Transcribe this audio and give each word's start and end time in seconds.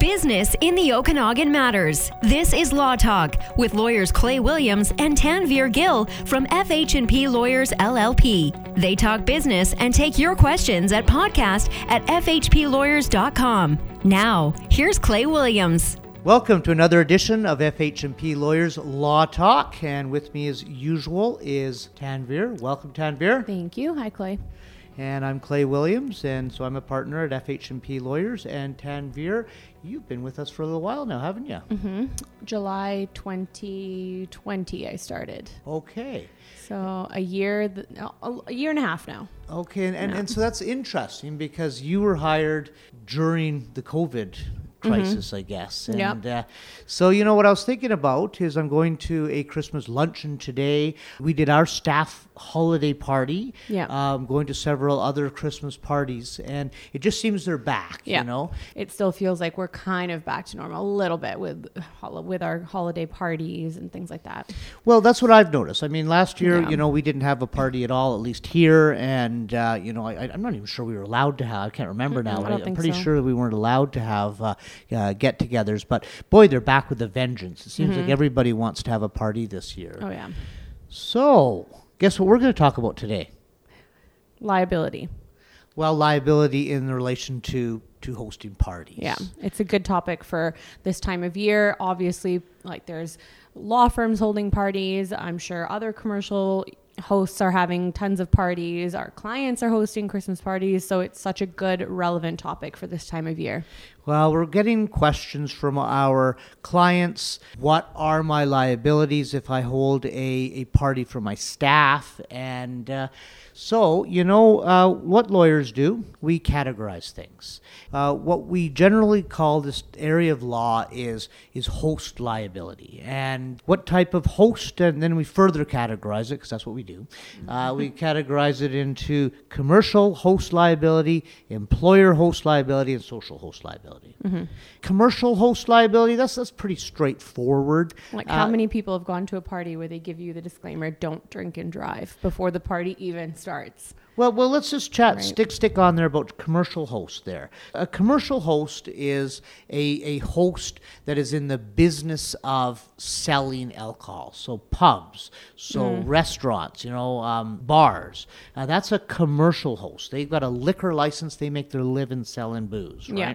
Business 0.00 0.54
in 0.60 0.74
the 0.74 0.92
Okanagan 0.92 1.50
matters. 1.50 2.10
This 2.20 2.52
is 2.52 2.72
Law 2.72 2.96
Talk 2.96 3.36
with 3.56 3.72
lawyers 3.72 4.10
Clay 4.10 4.40
Williams 4.40 4.92
and 4.98 5.16
Tanvir 5.16 5.70
Gill 5.72 6.06
from 6.24 6.44
FH&P 6.46 7.28
Lawyers 7.28 7.70
LLP. 7.70 8.74
They 8.74 8.96
talk 8.96 9.24
business 9.24 9.74
and 9.74 9.94
take 9.94 10.18
your 10.18 10.34
questions 10.34 10.92
at 10.92 11.06
podcast 11.06 11.72
at 11.88 12.04
fhplawyers.com. 12.06 13.78
Now, 14.02 14.54
here's 14.70 14.98
Clay 14.98 15.24
Williams. 15.24 15.98
Welcome 16.24 16.62
to 16.62 16.72
another 16.72 17.00
edition 17.00 17.46
of 17.46 17.60
FH&P 17.60 18.34
Lawyers 18.34 18.76
Law 18.76 19.24
Talk, 19.24 19.82
and 19.84 20.10
with 20.10 20.34
me 20.34 20.48
as 20.48 20.64
usual 20.64 21.38
is 21.40 21.90
Tanvir. 21.96 22.60
Welcome, 22.60 22.92
Tanvir. 22.92 23.46
Thank 23.46 23.76
you. 23.76 23.94
Hi, 23.94 24.10
Clay. 24.10 24.40
And 24.98 25.26
I'm 25.26 25.40
Clay 25.40 25.66
Williams, 25.66 26.24
and 26.24 26.50
so 26.50 26.64
I'm 26.64 26.74
a 26.76 26.80
partner 26.80 27.22
at 27.24 27.46
FH&P 27.46 28.00
Lawyers. 28.00 28.46
And 28.46 28.78
Tanvir, 28.78 29.46
you've 29.84 30.08
been 30.08 30.22
with 30.22 30.38
us 30.38 30.48
for 30.48 30.62
a 30.62 30.64
little 30.66 30.80
while 30.80 31.04
now, 31.04 31.20
haven't 31.20 31.46
you? 31.46 31.60
Mm-hmm. 31.68 32.06
July 32.44 33.06
2020, 33.12 34.88
I 34.88 34.96
started. 34.96 35.50
Okay. 35.66 36.28
So 36.66 37.08
a 37.10 37.20
year, 37.20 37.68
th- 37.68 37.86
a 38.46 38.52
year 38.52 38.70
and 38.70 38.78
a 38.78 38.82
half 38.82 39.06
now. 39.06 39.28
Okay, 39.50 39.84
and, 39.86 39.94
and, 39.96 40.14
and 40.14 40.30
so 40.30 40.40
that's 40.40 40.62
interesting 40.62 41.36
because 41.36 41.82
you 41.82 42.00
were 42.00 42.16
hired 42.16 42.70
during 43.06 43.68
the 43.74 43.82
COVID 43.82 44.36
crisis, 44.80 45.32
I 45.32 45.42
guess. 45.42 45.88
And 45.88 45.98
Yep. 45.98 46.26
uh, 46.26 46.42
so, 46.86 47.10
you 47.10 47.24
know, 47.24 47.34
what 47.34 47.44
I 47.46 47.50
was 47.50 47.64
thinking 47.64 47.92
about 47.92 48.40
is 48.40 48.56
I'm 48.56 48.68
going 48.68 48.96
to 48.98 49.28
a 49.30 49.44
Christmas 49.44 49.88
luncheon 49.88 50.38
today. 50.38 50.94
We 51.20 51.32
did 51.34 51.48
our 51.50 51.66
staff 51.66 52.25
holiday 52.36 52.92
party. 52.92 53.54
Yeah. 53.68 53.86
Um, 53.88 54.26
going 54.26 54.46
to 54.48 54.54
several 54.54 55.00
other 55.00 55.30
Christmas 55.30 55.76
parties, 55.76 56.38
and 56.44 56.70
it 56.92 57.00
just 57.00 57.20
seems 57.20 57.44
they're 57.44 57.58
back, 57.58 58.02
Yeah. 58.04 58.20
you 58.20 58.26
know? 58.26 58.50
It 58.74 58.92
still 58.92 59.12
feels 59.12 59.40
like 59.40 59.56
we're 59.56 59.68
kind 59.68 60.10
of 60.12 60.24
back 60.24 60.46
to 60.46 60.56
normal 60.56 60.82
a 60.82 60.94
little 60.96 61.18
bit 61.18 61.40
with 61.40 61.66
with 62.24 62.42
our 62.42 62.60
holiday 62.60 63.06
parties 63.06 63.76
and 63.76 63.90
things 63.90 64.10
like 64.10 64.24
that. 64.24 64.52
Well, 64.84 65.00
that's 65.00 65.20
what 65.22 65.30
I've 65.30 65.52
noticed. 65.52 65.82
I 65.82 65.88
mean, 65.88 66.08
last 66.08 66.40
year, 66.40 66.60
Yeah. 66.60 66.68
you 66.70 66.76
know, 66.76 66.88
we 66.88 67.02
didn't 67.02 67.22
have 67.22 67.42
a 67.42 67.46
party 67.46 67.84
at 67.84 67.90
all, 67.90 68.14
at 68.14 68.20
least 68.20 68.46
here, 68.46 68.92
and 68.92 69.52
uh, 69.54 69.78
you 69.82 69.92
know, 69.92 70.06
I, 70.06 70.30
I'm 70.32 70.42
not 70.42 70.54
even 70.54 70.66
sure 70.66 70.84
we 70.84 70.94
were 70.96 71.02
allowed 71.02 71.38
to 71.38 71.44
have. 71.44 71.66
I 71.66 71.70
can't 71.70 71.88
remember 71.88 72.22
now. 72.22 72.38
I 72.44 72.50
but 72.50 72.66
I'm 72.66 72.74
pretty 72.74 72.92
so. 72.92 73.00
sure 73.00 73.22
we 73.22 73.34
weren't 73.34 73.54
allowed 73.54 73.92
to 73.94 74.00
have 74.00 74.40
uh, 74.42 74.54
uh, 74.92 75.12
get-togethers. 75.14 75.84
But 75.88 76.04
boy, 76.30 76.48
they're 76.48 76.60
back 76.60 76.90
with 76.90 77.00
a 77.02 77.08
vengeance. 77.08 77.66
It 77.66 77.70
seems 77.70 77.96
like 77.96 78.08
everybody 78.08 78.52
wants 78.52 78.82
to 78.84 78.90
have 78.90 79.02
a 79.02 79.08
party 79.08 79.46
this 79.46 79.76
year. 79.76 79.92
Mm-hmm. 79.96 80.04
Oh 80.04 80.10
yeah, 80.10 80.28
So, 80.88 81.66
guess 81.98 82.18
what 82.18 82.28
we're 82.28 82.38
going 82.38 82.52
to 82.52 82.58
talk 82.58 82.78
about 82.78 82.96
today? 82.96 83.30
liability. 84.40 85.08
Well, 85.74 85.94
liability 85.94 86.72
in 86.72 86.90
relation 86.90 87.40
to 87.42 87.82
to 88.02 88.14
hosting 88.14 88.54
parties. 88.54 88.98
Yeah, 88.98 89.16
it's 89.42 89.60
a 89.60 89.64
good 89.64 89.84
topic 89.84 90.22
for 90.22 90.54
this 90.84 91.00
time 91.00 91.22
of 91.22 91.36
year. 91.36 91.76
Obviously, 91.80 92.42
like 92.62 92.86
there's 92.86 93.18
law 93.54 93.88
firms 93.88 94.18
holding 94.18 94.50
parties. 94.50 95.12
I'm 95.12 95.38
sure 95.38 95.70
other 95.70 95.92
commercial 95.92 96.64
hosts 97.02 97.42
are 97.42 97.50
having 97.50 97.92
tons 97.92 98.20
of 98.20 98.30
parties. 98.30 98.94
Our 98.94 99.10
clients 99.10 99.62
are 99.62 99.68
hosting 99.68 100.08
Christmas 100.08 100.40
parties. 100.40 100.86
So 100.86 101.00
it's 101.00 101.20
such 101.20 101.42
a 101.42 101.46
good, 101.46 101.86
relevant 101.88 102.38
topic 102.38 102.76
for 102.76 102.86
this 102.86 103.06
time 103.06 103.26
of 103.26 103.38
year. 103.38 103.66
Well, 104.06 104.32
we're 104.32 104.46
getting 104.46 104.86
questions 104.86 105.50
from 105.50 105.76
our 105.76 106.36
clients. 106.62 107.40
What 107.58 107.90
are 107.96 108.22
my 108.22 108.44
liabilities 108.44 109.34
if 109.34 109.50
I 109.50 109.62
hold 109.62 110.06
a, 110.06 110.10
a 110.10 110.64
party 110.66 111.02
for 111.02 111.20
my 111.20 111.34
staff? 111.34 112.20
And 112.30 112.88
uh, 112.88 113.08
so, 113.52 114.04
you 114.04 114.22
know, 114.22 114.60
uh, 114.60 114.88
what 114.90 115.28
lawyers 115.28 115.72
do, 115.72 116.04
we 116.20 116.38
categorize 116.38 117.10
things. 117.10 117.60
Uh, 117.92 118.14
what 118.14 118.46
we 118.46 118.68
generally 118.68 119.22
call 119.22 119.60
this 119.60 119.82
area 119.98 120.30
of 120.30 120.40
law 120.40 120.86
is, 120.92 121.28
is 121.52 121.66
host 121.66 122.20
liability. 122.20 123.02
And 123.04 123.60
what 123.66 123.86
type 123.86 124.14
of 124.14 124.26
host, 124.26 124.80
and 124.80 125.02
then 125.02 125.16
we 125.16 125.24
further 125.24 125.64
categorize 125.64 126.26
it, 126.26 126.34
because 126.34 126.50
that's 126.50 126.64
what 126.64 126.76
we 126.76 126.84
do. 126.84 127.08
Uh, 127.48 127.74
we 127.76 127.90
categorize 128.06 128.62
it 128.62 128.72
into 128.72 129.32
commercial 129.48 130.14
host 130.14 130.52
liability, 130.52 131.24
employer 131.48 132.12
host 132.12 132.46
liability, 132.46 132.94
and 132.94 133.02
social 133.02 133.38
host 133.38 133.64
liability. 133.64 133.95
Commercial 134.82 135.36
host 135.36 135.68
liability, 135.68 136.16
that's, 136.16 136.34
that's 136.34 136.50
pretty 136.50 136.76
straightforward. 136.76 137.94
Like, 138.12 138.28
how 138.28 138.46
Uh, 138.46 138.48
many 138.48 138.68
people 138.68 138.96
have 138.98 139.06
gone 139.06 139.26
to 139.26 139.36
a 139.36 139.40
party 139.40 139.76
where 139.76 139.88
they 139.88 139.98
give 139.98 140.20
you 140.20 140.32
the 140.32 140.42
disclaimer, 140.42 140.90
don't 140.90 141.28
drink 141.30 141.56
and 141.56 141.70
drive 141.72 142.16
before 142.22 142.50
the 142.50 142.60
party 142.60 142.96
even 142.98 143.34
starts? 143.34 143.94
Well, 144.16 144.32
well, 144.32 144.48
let's 144.48 144.70
just 144.70 144.92
chat. 144.92 145.16
Right. 145.16 145.24
Stick, 145.24 145.50
stick 145.50 145.76
on 145.76 145.94
there 145.96 146.06
about 146.06 146.38
commercial 146.38 146.86
host. 146.86 147.26
There, 147.26 147.50
a 147.74 147.86
commercial 147.86 148.40
host 148.40 148.88
is 148.88 149.42
a 149.68 149.78
a 150.02 150.18
host 150.20 150.80
that 151.04 151.18
is 151.18 151.34
in 151.34 151.48
the 151.48 151.58
business 151.58 152.34
of 152.42 152.88
selling 152.96 153.74
alcohol. 153.74 154.32
So 154.34 154.56
pubs, 154.56 155.30
so 155.54 155.96
restaurants, 155.96 156.82
you 156.82 156.92
know, 156.92 157.18
um, 157.20 157.58
bars. 157.58 158.26
Uh, 158.56 158.64
that's 158.64 158.90
a 158.90 158.98
commercial 159.00 159.76
host. 159.76 160.10
They've 160.12 160.30
got 160.30 160.42
a 160.42 160.48
liquor 160.48 160.94
license. 160.94 161.36
They 161.36 161.50
make 161.50 161.68
their 161.70 161.84
living 161.84 162.24
selling 162.24 162.68
booze, 162.68 163.10
Yeah. 163.10 163.34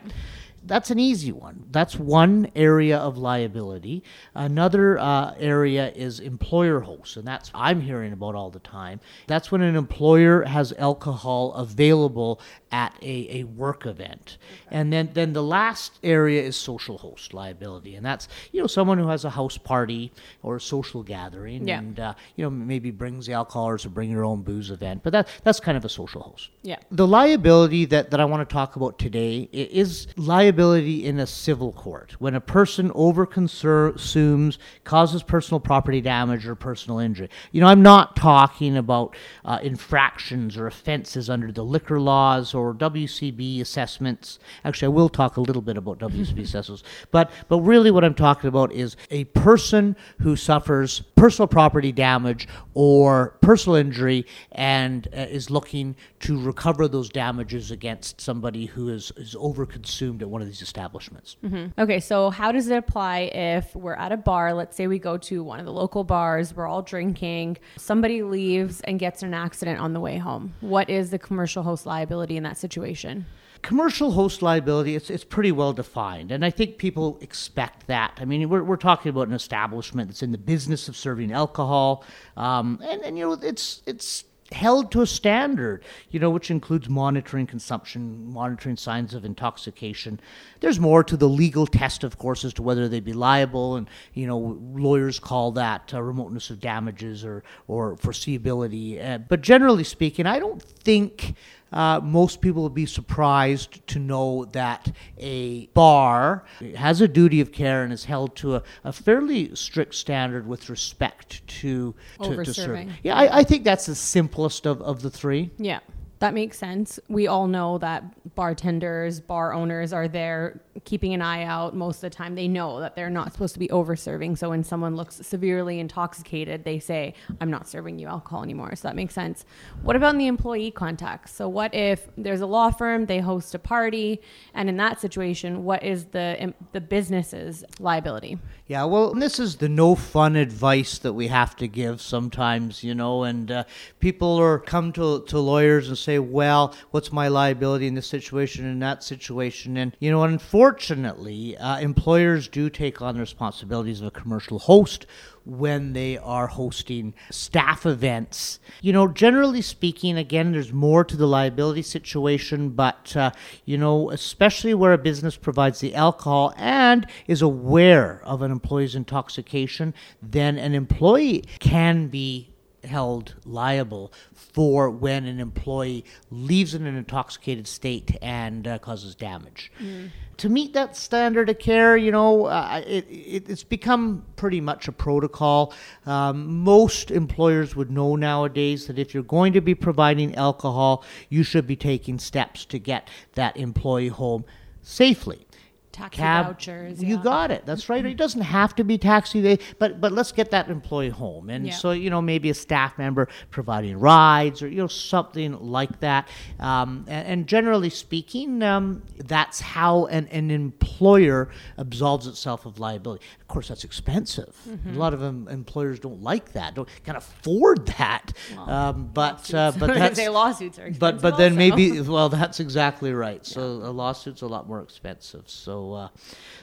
That's 0.63 0.91
an 0.91 0.99
easy 0.99 1.31
one. 1.31 1.65
That's 1.71 1.95
one 1.97 2.51
area 2.55 2.97
of 2.97 3.17
liability. 3.17 4.03
Another 4.35 4.99
uh, 4.99 5.33
area 5.39 5.91
is 5.95 6.19
employer 6.19 6.81
hosts, 6.81 7.17
and 7.17 7.27
that's 7.27 7.49
I'm 7.55 7.81
hearing 7.81 8.13
about 8.13 8.35
all 8.35 8.51
the 8.51 8.59
time. 8.59 8.99
That's 9.25 9.51
when 9.51 9.61
an 9.61 9.75
employer 9.75 10.43
has 10.43 10.71
alcohol 10.73 11.53
available 11.53 12.39
at 12.71 12.95
a, 13.01 13.39
a 13.39 13.43
work 13.45 13.85
event. 13.87 14.37
And 14.69 14.93
then, 14.93 15.09
then 15.13 15.33
the 15.33 15.43
last 15.43 15.97
area 16.03 16.41
is 16.43 16.55
social 16.55 16.99
host 16.99 17.33
liability, 17.33 17.95
and 17.95 18.05
that's 18.05 18.27
you 18.51 18.61
know 18.61 18.67
someone 18.67 18.99
who 18.99 19.07
has 19.07 19.25
a 19.25 19.31
house 19.31 19.57
party 19.57 20.11
or 20.43 20.57
a 20.57 20.61
social 20.61 21.01
gathering, 21.01 21.67
Yeah. 21.67 21.79
and 21.79 21.99
uh, 21.99 22.13
you 22.35 22.43
know 22.45 22.51
maybe 22.51 22.91
brings 22.91 23.25
the 23.25 23.33
alcohol 23.33 23.67
or 23.69 23.77
bring 23.89 24.11
your 24.11 24.23
own 24.23 24.43
booze 24.43 24.69
event. 24.69 25.01
But 25.01 25.11
that 25.13 25.27
that's 25.43 25.59
kind 25.59 25.75
of 25.75 25.85
a 25.85 25.89
social 25.89 26.21
host. 26.21 26.49
Yeah. 26.61 26.77
The 26.91 27.07
liability 27.07 27.85
that, 27.85 28.11
that 28.11 28.19
I 28.19 28.25
want 28.25 28.47
to 28.47 28.53
talk 28.53 28.75
about 28.75 28.99
today 28.99 29.49
is 29.51 30.07
liability 30.15 30.50
in 30.59 31.19
a 31.19 31.27
civil 31.27 31.71
court. 31.71 32.13
When 32.19 32.35
a 32.35 32.41
person 32.41 32.89
overconsumes, 32.91 34.57
causes 34.83 35.23
personal 35.23 35.59
property 35.59 36.01
damage 36.01 36.45
or 36.45 36.55
personal 36.55 36.99
injury. 36.99 37.29
You 37.51 37.61
know, 37.61 37.67
I'm 37.67 37.81
not 37.81 38.15
talking 38.15 38.77
about 38.77 39.15
uh, 39.45 39.59
infractions 39.63 40.57
or 40.57 40.67
offenses 40.67 41.29
under 41.29 41.51
the 41.51 41.63
liquor 41.63 41.99
laws 41.99 42.53
or 42.53 42.73
WCB 42.73 43.61
assessments. 43.61 44.39
Actually, 44.63 44.87
I 44.87 44.89
will 44.89 45.09
talk 45.09 45.37
a 45.37 45.41
little 45.41 45.61
bit 45.61 45.77
about 45.77 45.99
WCB 45.99 46.39
assessments. 46.43 46.83
But, 47.11 47.31
but 47.47 47.59
really, 47.59 47.91
what 47.91 48.03
I'm 48.03 48.13
talking 48.15 48.47
about 48.47 48.71
is 48.71 48.95
a 49.09 49.25
person 49.25 49.95
who 50.19 50.35
suffers 50.35 51.01
personal 51.21 51.47
property 51.47 51.91
damage 51.91 52.47
or 52.73 53.37
personal 53.41 53.75
injury 53.75 54.25
and 54.53 55.07
uh, 55.15 55.19
is 55.19 55.51
looking 55.51 55.95
to 56.19 56.41
recover 56.41 56.87
those 56.87 57.09
damages 57.09 57.69
against 57.69 58.19
somebody 58.19 58.65
who 58.65 58.89
is, 58.89 59.11
is 59.17 59.35
overconsumed 59.35 60.23
at 60.23 60.27
one 60.27 60.41
of 60.41 60.47
these 60.47 60.63
establishments. 60.63 61.37
Okay, 61.77 61.99
so 61.99 62.31
how 62.31 62.51
does 62.51 62.67
it 62.69 62.75
apply 62.75 63.19
if 63.35 63.75
we're 63.75 63.93
at 63.93 64.11
a 64.11 64.17
bar? 64.17 64.55
Let's 64.55 64.75
say 64.75 64.87
we 64.87 64.97
go 64.97 65.15
to 65.19 65.43
one 65.43 65.59
of 65.59 65.67
the 65.67 65.71
local 65.71 66.03
bars, 66.03 66.55
we're 66.55 66.65
all 66.65 66.81
drinking, 66.81 67.57
somebody 67.77 68.23
leaves 68.23 68.81
and 68.81 68.97
gets 68.97 69.21
an 69.21 69.35
accident 69.35 69.79
on 69.79 69.93
the 69.93 69.99
way 69.99 70.17
home. 70.17 70.55
What 70.61 70.89
is 70.89 71.11
the 71.11 71.19
commercial 71.19 71.61
host 71.61 71.85
liability 71.85 72.35
in 72.35 72.41
that 72.43 72.57
situation? 72.57 73.27
Commercial 73.61 74.11
host 74.11 74.41
liability, 74.41 74.95
it's, 74.95 75.09
it's 75.09 75.23
pretty 75.23 75.51
well 75.51 75.73
defined, 75.73 76.31
and 76.31 76.43
I 76.43 76.49
think 76.49 76.77
people 76.77 77.17
expect 77.21 77.87
that. 77.87 78.17
I 78.17 78.25
mean, 78.25 78.49
we're, 78.49 78.63
we're 78.63 78.75
talking 78.75 79.09
about 79.09 79.27
an 79.27 79.33
establishment 79.33 80.09
that's 80.09 80.23
in 80.23 80.31
the 80.31 80.37
business 80.37 80.87
of 80.87 80.95
serving 80.95 81.31
alcohol, 81.31 82.03
um, 82.37 82.79
and, 82.83 83.01
and, 83.01 83.17
you 83.17 83.25
know, 83.25 83.33
it's, 83.33 83.83
it's 83.85 84.25
held 84.51 84.91
to 84.91 85.01
a 85.01 85.07
standard, 85.07 85.83
you 86.09 86.19
know, 86.19 86.29
which 86.29 86.51
includes 86.51 86.89
monitoring 86.89 87.47
consumption, 87.47 88.31
monitoring 88.33 88.75
signs 88.75 89.13
of 89.13 89.23
intoxication. 89.23 90.19
There's 90.59 90.79
more 90.79 91.03
to 91.03 91.15
the 91.15 91.29
legal 91.29 91.65
test, 91.65 92.03
of 92.03 92.17
course, 92.17 92.43
as 92.43 92.53
to 92.55 92.61
whether 92.61 92.89
they'd 92.89 93.03
be 93.03 93.13
liable, 93.13 93.75
and 93.75 93.89
you 94.13 94.27
know, 94.27 94.59
lawyers 94.73 95.19
call 95.19 95.51
that 95.53 95.93
uh, 95.93 96.01
remoteness 96.01 96.49
of 96.49 96.59
damages 96.59 97.23
or 97.23 97.43
or 97.67 97.95
foreseeability. 97.97 99.03
Uh, 99.03 99.19
but 99.19 99.41
generally 99.41 99.83
speaking, 99.83 100.25
I 100.25 100.39
don't 100.39 100.61
think. 100.61 101.35
Uh, 101.71 101.99
most 102.03 102.41
people 102.41 102.63
would 102.63 102.73
be 102.73 102.85
surprised 102.85 103.85
to 103.87 103.99
know 103.99 104.45
that 104.51 104.91
a 105.17 105.67
bar 105.67 106.43
has 106.75 107.01
a 107.01 107.07
duty 107.07 107.39
of 107.39 107.51
care 107.51 107.83
and 107.83 107.93
is 107.93 108.05
held 108.05 108.35
to 108.35 108.55
a, 108.55 108.63
a 108.83 108.91
fairly 108.91 109.55
strict 109.55 109.95
standard 109.95 110.45
with 110.45 110.69
respect 110.69 111.45
to 111.47 111.95
to, 112.21 112.43
to 112.43 112.53
serving. 112.53 112.91
Yeah, 113.03 113.15
I, 113.15 113.39
I 113.39 113.43
think 113.43 113.63
that's 113.63 113.85
the 113.85 113.95
simplest 113.95 114.65
of, 114.65 114.81
of 114.81 115.01
the 115.01 115.09
three. 115.09 115.49
Yeah. 115.57 115.79
That 116.21 116.35
makes 116.35 116.59
sense. 116.59 116.99
We 117.09 117.25
all 117.25 117.47
know 117.47 117.79
that 117.79 118.35
bartenders, 118.35 119.19
bar 119.19 119.53
owners 119.53 119.91
are 119.91 120.07
there 120.07 120.61
keeping 120.85 121.15
an 121.15 121.21
eye 121.21 121.43
out 121.45 121.75
most 121.75 121.95
of 121.97 122.01
the 122.01 122.09
time. 122.11 122.35
They 122.35 122.47
know 122.47 122.79
that 122.79 122.95
they're 122.95 123.09
not 123.09 123.33
supposed 123.33 123.53
to 123.53 123.59
be 123.59 123.71
over 123.71 123.95
serving. 123.95 124.35
So 124.35 124.51
when 124.51 124.63
someone 124.63 124.95
looks 124.95 125.15
severely 125.15 125.79
intoxicated, 125.79 126.63
they 126.63 126.77
say, 126.77 127.15
I'm 127.41 127.49
not 127.49 127.67
serving 127.67 127.97
you 127.97 128.07
alcohol 128.07 128.43
anymore. 128.43 128.75
So 128.75 128.87
that 128.87 128.95
makes 128.95 129.15
sense. 129.15 129.45
What 129.81 129.95
about 129.95 130.13
in 130.13 130.19
the 130.19 130.27
employee 130.27 130.69
context? 130.69 131.35
So 131.35 131.49
what 131.49 131.73
if 131.73 132.07
there's 132.15 132.41
a 132.41 132.45
law 132.45 132.69
firm, 132.69 133.07
they 133.07 133.19
host 133.19 133.55
a 133.55 133.59
party, 133.59 134.21
and 134.53 134.69
in 134.69 134.77
that 134.77 135.01
situation, 135.01 135.63
what 135.63 135.81
is 135.81 136.05
the 136.05 136.53
the 136.71 136.81
business's 136.81 137.63
liability? 137.79 138.37
Yeah, 138.67 138.85
well, 138.85 139.13
this 139.13 139.37
is 139.37 139.57
the 139.57 139.67
no 139.67 139.95
fun 139.95 140.37
advice 140.37 140.97
that 140.99 141.11
we 141.11 141.27
have 141.27 141.57
to 141.57 141.67
give 141.67 141.99
sometimes, 141.99 142.85
you 142.85 142.95
know, 142.95 143.23
and 143.23 143.51
uh, 143.51 143.63
people 143.99 144.37
are 144.37 144.59
come 144.59 144.93
to, 144.93 145.23
to 145.23 145.39
lawyers 145.39 145.89
and 145.89 145.97
say, 145.97 146.10
well, 146.19 146.75
what's 146.91 147.11
my 147.11 147.27
liability 147.27 147.87
in 147.87 147.95
this 147.95 148.07
situation 148.07 148.65
and 148.65 148.81
that 148.81 149.03
situation? 149.03 149.77
And, 149.77 149.95
you 149.99 150.11
know, 150.11 150.23
unfortunately, 150.23 151.57
uh, 151.57 151.79
employers 151.79 152.47
do 152.47 152.69
take 152.69 153.01
on 153.01 153.15
the 153.15 153.19
responsibilities 153.21 154.01
of 154.01 154.07
a 154.07 154.11
commercial 154.11 154.59
host 154.59 155.05
when 155.43 155.93
they 155.93 156.17
are 156.17 156.47
hosting 156.47 157.13
staff 157.29 157.85
events. 157.85 158.59
You 158.81 158.93
know, 158.93 159.07
generally 159.07 159.61
speaking, 159.61 160.17
again, 160.17 160.51
there's 160.51 160.71
more 160.71 161.03
to 161.03 161.17
the 161.17 161.25
liability 161.25 161.81
situation, 161.81 162.69
but, 162.69 163.15
uh, 163.15 163.31
you 163.65 163.77
know, 163.77 164.11
especially 164.11 164.73
where 164.73 164.93
a 164.93 164.97
business 164.97 165.37
provides 165.37 165.79
the 165.79 165.95
alcohol 165.95 166.53
and 166.57 167.07
is 167.27 167.41
aware 167.41 168.21
of 168.23 168.41
an 168.41 168.51
employee's 168.51 168.95
intoxication, 168.95 169.93
then 170.21 170.57
an 170.57 170.75
employee 170.75 171.43
can 171.59 172.07
be 172.07 172.50
held 172.83 173.35
liable 173.45 174.11
for 174.33 174.89
when 174.89 175.25
an 175.25 175.39
employee 175.39 176.05
leaves 176.29 176.73
in 176.73 176.85
an 176.85 176.95
intoxicated 176.95 177.67
state 177.67 178.17
and 178.21 178.67
uh, 178.67 178.79
causes 178.79 179.15
damage. 179.15 179.71
Mm. 179.79 180.09
To 180.37 180.49
meet 180.49 180.73
that 180.73 180.95
standard 180.95 181.49
of 181.49 181.59
care, 181.59 181.95
you 181.95 182.11
know, 182.11 182.45
uh, 182.45 182.81
it, 182.85 183.05
it, 183.09 183.49
it's 183.49 183.63
become 183.63 184.25
pretty 184.35 184.59
much 184.59 184.87
a 184.87 184.91
protocol. 184.91 185.73
Um, 186.05 186.63
most 186.63 187.11
employers 187.11 187.75
would 187.75 187.91
know 187.91 188.15
nowadays 188.15 188.87
that 188.87 188.97
if 188.97 189.13
you're 189.13 189.23
going 189.23 189.53
to 189.53 189.61
be 189.61 189.75
providing 189.75 190.33
alcohol, 190.35 191.03
you 191.29 191.43
should 191.43 191.67
be 191.67 191.75
taking 191.75 192.17
steps 192.17 192.65
to 192.65 192.79
get 192.79 193.09
that 193.33 193.55
employee 193.57 194.07
home 194.07 194.43
safely 194.81 195.45
taxi 195.91 196.17
cab, 196.17 196.45
vouchers. 196.47 197.03
You 197.03 197.17
got 197.17 197.51
it. 197.51 197.65
That's 197.65 197.89
right. 197.89 198.05
It 198.05 198.17
doesn't 198.17 198.41
have 198.41 198.75
to 198.75 198.83
be 198.83 198.97
taxi, 198.97 199.59
but 199.79 200.01
but 200.01 200.11
let's 200.11 200.31
get 200.31 200.51
that 200.51 200.69
employee 200.69 201.09
home, 201.09 201.49
and 201.49 201.67
yeah. 201.67 201.73
so 201.73 201.91
you 201.91 202.09
know 202.09 202.21
maybe 202.21 202.49
a 202.49 202.53
staff 202.53 202.97
member 202.97 203.27
providing 203.49 203.99
rides 203.99 204.61
or 204.61 204.67
you 204.67 204.77
know 204.77 204.87
something 204.87 205.59
like 205.59 205.99
that. 205.99 206.27
Um, 206.59 207.05
and, 207.07 207.27
and, 207.27 207.47
generally 207.47 207.89
speaking, 207.89 208.63
um, 208.63 209.03
that's 209.17 209.59
how 209.59 210.05
an, 210.07 210.27
an 210.27 210.51
employer 210.51 211.49
absolves 211.77 212.27
itself 212.27 212.65
of 212.65 212.79
liability. 212.79 213.23
Course, 213.51 213.67
that's 213.67 213.83
expensive. 213.83 214.55
Mm-hmm. 214.65 214.95
A 214.95 214.97
lot 214.97 215.13
of 215.13 215.21
um, 215.21 215.49
employers 215.49 215.99
don't 215.99 216.23
like 216.23 216.53
that, 216.53 216.73
don't 216.73 216.87
can't 217.03 217.17
afford 217.17 217.85
that. 217.97 218.31
Well, 218.55 218.69
um, 218.69 219.09
but 219.13 219.53
uh, 219.53 219.73
but 219.77 219.87
that's 219.93 220.25
lawsuits 220.29 220.79
are 220.79 220.89
but 220.97 221.21
but 221.21 221.35
then 221.35 221.57
maybe 221.57 221.99
well 221.99 222.29
that's 222.29 222.61
exactly 222.61 223.11
right. 223.11 223.45
So 223.45 223.59
yeah. 223.59 223.89
a 223.89 223.91
lawsuit's 223.91 224.41
a 224.41 224.47
lot 224.47 224.69
more 224.69 224.79
expensive. 224.79 225.49
So 225.49 225.93
uh, 225.93 226.07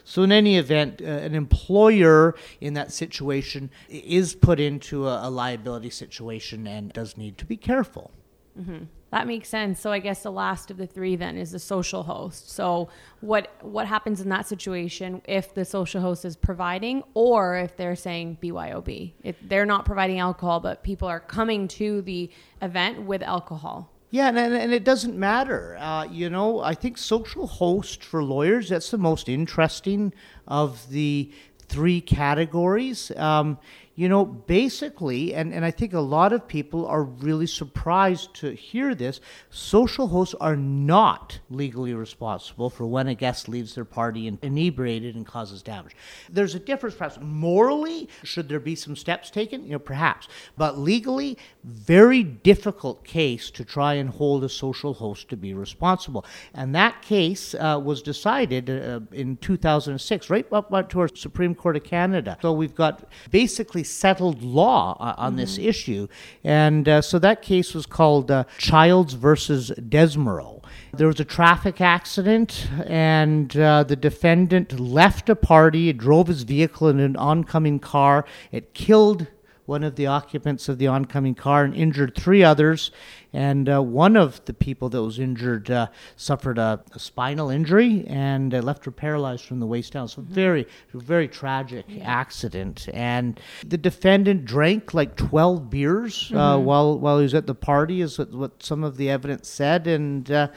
so 0.05 0.23
in 0.23 0.33
any 0.33 0.57
event, 0.57 1.03
uh, 1.03 1.05
an 1.05 1.35
employer 1.35 2.35
in 2.63 2.73
that 2.73 2.91
situation 2.91 3.71
is 3.91 4.35
put 4.35 4.59
into 4.59 5.07
a, 5.09 5.29
a, 5.29 5.31
liability 5.31 5.91
situation 5.91 6.67
and 6.67 6.91
does 6.95 7.19
need 7.19 7.37
to 7.37 7.45
be 7.45 7.59
careful. 7.59 8.13
Mm-hmm. 8.59 8.85
That 9.11 9.27
makes 9.27 9.49
sense. 9.49 9.81
So 9.81 9.91
I 9.91 10.01
guess 10.01 10.23
the 10.23 10.33
last 10.33 10.71
of 10.71 10.77
the 10.77 10.87
three 10.87 11.17
then 11.17 11.39
is 11.39 11.53
the 11.53 11.59
social 11.59 12.03
host. 12.03 12.51
So 12.51 12.89
what 13.21 13.51
what 13.63 13.87
happens 13.87 14.21
in 14.21 14.29
that 14.29 14.47
situation 14.47 15.23
if 15.27 15.55
the 15.55 15.65
social 15.65 16.03
host 16.03 16.25
is 16.25 16.37
providing 16.37 17.03
or 17.15 17.57
if 17.57 17.77
they're 17.77 17.97
saying 17.97 18.39
BYOB? 18.43 19.13
If 19.23 19.37
they're 19.43 19.67
not 19.67 19.87
providing 19.87 20.19
alcohol 20.19 20.61
but 20.61 20.83
people 20.83 21.09
are 21.09 21.21
coming 21.21 21.69
to 21.69 22.03
the 22.03 22.31
event 22.61 23.03
with 23.03 23.23
alcohol. 23.23 23.91
Yeah, 24.11 24.29
and, 24.29 24.39
and 24.39 24.73
it 24.73 24.85
doesn't 24.85 25.19
matter. 25.19 25.77
Uh, 25.79 26.05
you 26.05 26.31
know, 26.31 26.61
I 26.61 26.75
think 26.75 26.97
social 26.97 27.47
host 27.47 28.03
for 28.03 28.25
lawyers, 28.25 28.71
that's 28.71 28.91
the 28.91 28.99
most 28.99 29.29
interesting 29.29 30.15
of 30.47 30.89
the 30.89 31.31
three 31.69 32.01
categories. 32.01 33.13
Um, 33.17 33.59
you 33.99 34.09
know, 34.09 34.25
basically, 34.25 35.35
and, 35.35 35.53
and 35.53 35.65
I 35.65 35.73
think 35.73 35.93
a 35.93 35.99
lot 35.99 36.33
of 36.33 36.47
people 36.47 36.87
are 36.87 37.03
really 37.03 37.49
surprised 37.49 38.33
to 38.35 38.53
hear 38.53 38.95
this 38.95 39.21
social 39.51 40.07
hosts 40.07 40.37
are 40.41 40.55
not 40.55 41.41
legally 41.51 41.93
responsible 41.95 42.71
for 42.71 42.87
when 42.87 43.09
a 43.09 43.17
guest 43.17 43.49
leaves 43.49 43.75
their 43.75 43.85
party 43.85 44.39
inebriated 44.41 45.17
and 45.17 45.27
causes 45.27 45.63
damage. 45.63 45.97
There's 46.31 46.55
a 46.55 46.61
difference, 46.61 46.95
perhaps. 46.95 47.19
Morally, 47.21 48.09
should 48.23 48.49
there 48.49 48.61
be 48.61 48.77
some 48.77 48.95
steps 48.95 49.31
taken? 49.31 49.65
You 49.65 49.73
know, 49.73 49.79
perhaps. 49.81 50.29
But 50.57 50.79
legally, 50.79 51.37
very 51.65 52.23
difficult 52.23 53.03
case 53.03 53.51
to 53.51 53.65
try 53.65 53.95
and 53.95 54.11
hold 54.11 54.45
a 54.45 54.49
social 54.49 54.95
host 54.95 55.29
to 55.31 55.37
be 55.37 55.55
responsible. 55.55 56.25
And 56.55 56.73
that 56.77 57.03
case 57.03 57.53
uh, 57.57 57.81
was 57.83 58.03
decided 58.03 58.71
uh, 58.71 59.01
in 59.11 59.39
2006, 59.39 60.31
right 60.31 60.47
up 60.53 60.89
to 60.91 61.01
our 61.01 61.09
Supreme 61.09 61.57
Court 61.57 61.75
of 61.75 61.83
Canada. 61.83 62.39
So 62.41 62.53
we've 62.53 62.77
got 62.77 63.03
basically 63.33 63.83
settled 63.89 64.43
law 64.43 64.97
uh, 65.01 65.15
on 65.17 65.31
mm-hmm. 65.31 65.41
this 65.41 65.59
issue. 65.59 66.09
And 66.45 66.89
uh, 66.89 67.03
so 67.03 67.19
that 67.19 67.43
case 67.43 67.75
was 67.75 67.87
called 67.87 68.31
uh, 68.31 68.45
Childs 68.59 69.15
versus 69.15 69.73
Desmarais. 69.79 70.63
There 70.93 71.07
was 71.07 71.21
a 71.21 71.25
traffic 71.25 71.81
accident, 71.81 72.69
and 72.87 73.55
uh, 73.57 73.85
the 73.85 73.97
defendant 73.97 74.81
left 74.81 75.29
a 75.29 75.37
party, 75.37 75.93
drove 75.93 76.29
his 76.29 76.43
vehicle 76.43 76.89
in 76.89 76.99
an 76.99 77.17
oncoming 77.17 77.79
car. 77.79 78.25
It 78.53 78.75
killed 78.75 79.27
one 79.67 79.85
of 79.85 79.97
the 79.97 80.07
occupants 80.07 80.69
of 80.69 80.79
the 80.79 80.87
oncoming 80.87 81.35
car 81.35 81.63
and 81.63 81.75
injured 81.75 82.15
three 82.17 82.43
others. 82.43 82.91
And 83.33 83.69
uh, 83.69 83.83
one 83.83 84.17
of 84.17 84.43
the 84.47 84.55
people 84.55 84.89
that 84.89 85.03
was 85.03 85.19
injured 85.19 85.71
uh, 85.71 85.89
suffered 86.17 86.59
a, 86.59 86.83
a, 86.93 86.99
spinal 86.99 87.51
injury 87.51 88.05
and 88.07 88.55
uh, 88.55 88.61
left 88.61 88.87
her 88.87 88.91
paralyzed 88.91 89.45
from 89.45 89.61
the 89.61 89.67
waist 89.67 89.93
down. 89.93 90.09
So, 90.09 90.23
mm-hmm. 90.23 90.33
very, 90.33 90.67
very 90.95 91.29
tragic 91.29 91.85
yeah. 91.89 92.05
accident. 92.05 92.89
And 92.95 93.39
the 93.67 93.77
defendant 93.77 94.47
drank 94.47 94.95
like 94.95 95.17
12 95.17 95.69
beers 95.69 96.33
uh, 96.33 96.57
mm-hmm. 96.57 96.65
while, 96.65 96.99
while 96.99 97.19
he 97.19 97.25
was 97.25 97.35
at 97.35 97.47
the 97.47 97.55
party, 97.55 98.01
is 98.01 98.19
what, 98.19 98.33
what 98.33 98.63
some 98.63 98.83
of 98.83 98.97
the 98.97 99.11
evidence 99.11 99.49
said. 99.49 99.87
And 99.87 100.31
uh, 100.31 100.49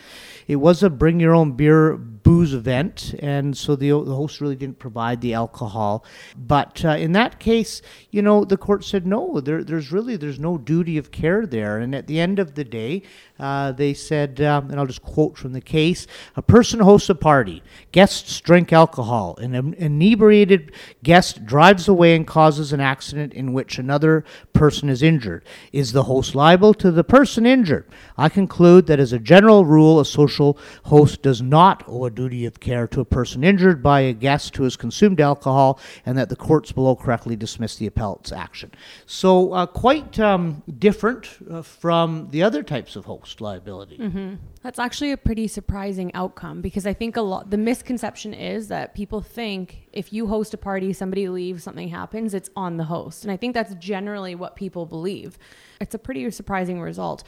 it 0.48 0.56
was 0.56 0.82
a 0.82 0.90
bring 0.90 1.20
your 1.20 1.36
own 1.36 1.54
beer 1.54 1.98
booze 1.98 2.54
event. 2.54 3.16
And 3.20 3.58
so 3.58 3.76
the, 3.76 3.90
the 3.90 4.16
host 4.16 4.40
really 4.40 4.56
didn't 4.56 4.80
provide 4.80 5.20
the 5.20 5.34
alcohol. 5.34 6.06
But 6.38 6.86
uh, 6.86 6.92
in 6.92 7.12
that 7.14 7.40
case, 7.40 7.82
you 8.12 8.22
know, 8.22 8.46
the 8.46 8.58
court 8.58 8.86
said, 8.86 9.06
no, 9.06 9.42
there, 9.42 9.62
there's 9.62 9.92
really 9.92 10.16
there's 10.16 10.40
no 10.40 10.58
duty 10.58 10.98
of 10.98 11.12
care 11.12 11.46
there. 11.46 11.78
And 11.80 11.94
at 11.94 12.08
the 12.08 12.20
end 12.20 12.40
of 12.40 12.56
the 12.56 12.61
the 12.64 12.70
day. 12.70 13.02
Uh, 13.40 13.72
they 13.72 13.92
said, 13.94 14.40
um, 14.42 14.70
and 14.70 14.80
I'll 14.80 14.86
just 14.86 15.02
quote 15.02 15.36
from 15.36 15.54
the 15.54 15.62
case 15.62 16.06
A 16.36 16.44
person 16.44 16.80
hosts 16.80 17.10
a 17.10 17.16
party, 17.16 17.64
guests 17.92 18.40
drink 18.40 18.72
alcohol, 18.72 19.36
an 19.38 19.74
inebriated 19.74 20.72
guest 21.02 21.44
drives 21.46 21.88
away 21.88 22.16
and 22.16 22.28
causes 22.28 22.72
an 22.72 22.80
accident 22.80 23.34
in 23.34 23.52
which 23.52 23.80
another 23.80 24.24
person 24.54 24.90
is 24.90 25.02
injured. 25.02 25.44
Is 25.72 25.92
the 25.92 26.04
host 26.04 26.36
liable 26.36 26.76
to 26.76 26.92
the 26.92 27.04
person 27.04 27.48
injured? 27.48 27.88
I 28.16 28.30
conclude 28.30 28.86
that 28.88 29.00
as 29.00 29.12
a 29.12 29.18
general 29.20 29.66
rule, 29.66 30.00
a 30.00 30.06
social 30.06 30.60
host 30.86 31.24
does 31.24 31.42
not 31.42 31.84
owe 31.88 32.06
a 32.06 32.12
duty 32.12 32.46
of 32.46 32.60
care 32.60 32.88
to 32.90 33.02
a 33.02 33.06
person 33.06 33.44
injured 33.44 33.82
by 33.82 34.02
a 34.02 34.14
guest 34.14 34.56
who 34.56 34.66
has 34.66 34.76
consumed 34.78 35.20
alcohol, 35.20 35.80
and 36.06 36.16
that 36.18 36.30
the 36.30 36.36
courts 36.36 36.72
below 36.72 36.96
correctly 36.96 37.36
dismiss 37.36 37.76
the 37.76 37.88
appellate's 37.88 38.32
action. 38.32 38.72
So, 39.08 39.54
uh, 39.54 39.66
quite 39.66 40.20
um, 40.20 40.62
different 40.78 41.28
uh, 41.50 41.64
from 41.64 42.28
the 42.30 42.44
other 42.44 42.51
types 42.64 42.96
of 42.96 43.06
host 43.06 43.42
liability. 43.42 43.98
Mm-hmm. 43.98 44.36
That's 44.64 44.80
actually 44.80 45.12
a 45.12 45.18
pretty 45.18 45.48
surprising 45.48 46.14
outcome 46.14 46.62
because 46.62 46.86
I 46.86 46.94
think 46.94 47.18
a 47.18 47.22
lot 47.22 47.50
the 47.50 47.58
misconception 47.58 48.34
is 48.34 48.68
that 48.68 48.94
people 48.94 49.22
think 49.22 49.88
if 49.94 50.12
you 50.14 50.28
host 50.28 50.54
a 50.54 50.58
party, 50.58 50.94
somebody 50.94 51.30
leaves, 51.30 51.64
something 51.64 51.88
happens, 51.88 52.34
it's 52.34 52.50
on 52.56 52.78
the 52.78 52.84
host. 52.84 53.24
And 53.24 53.32
I 53.32 53.38
think 53.38 53.54
that's 53.54 53.74
generally 53.76 54.36
what 54.36 54.56
people 54.56 54.86
believe. 54.86 55.38
It's 55.80 55.96
a 55.96 56.00
pretty 56.00 56.30
surprising 56.32 56.82
result. 56.82 57.24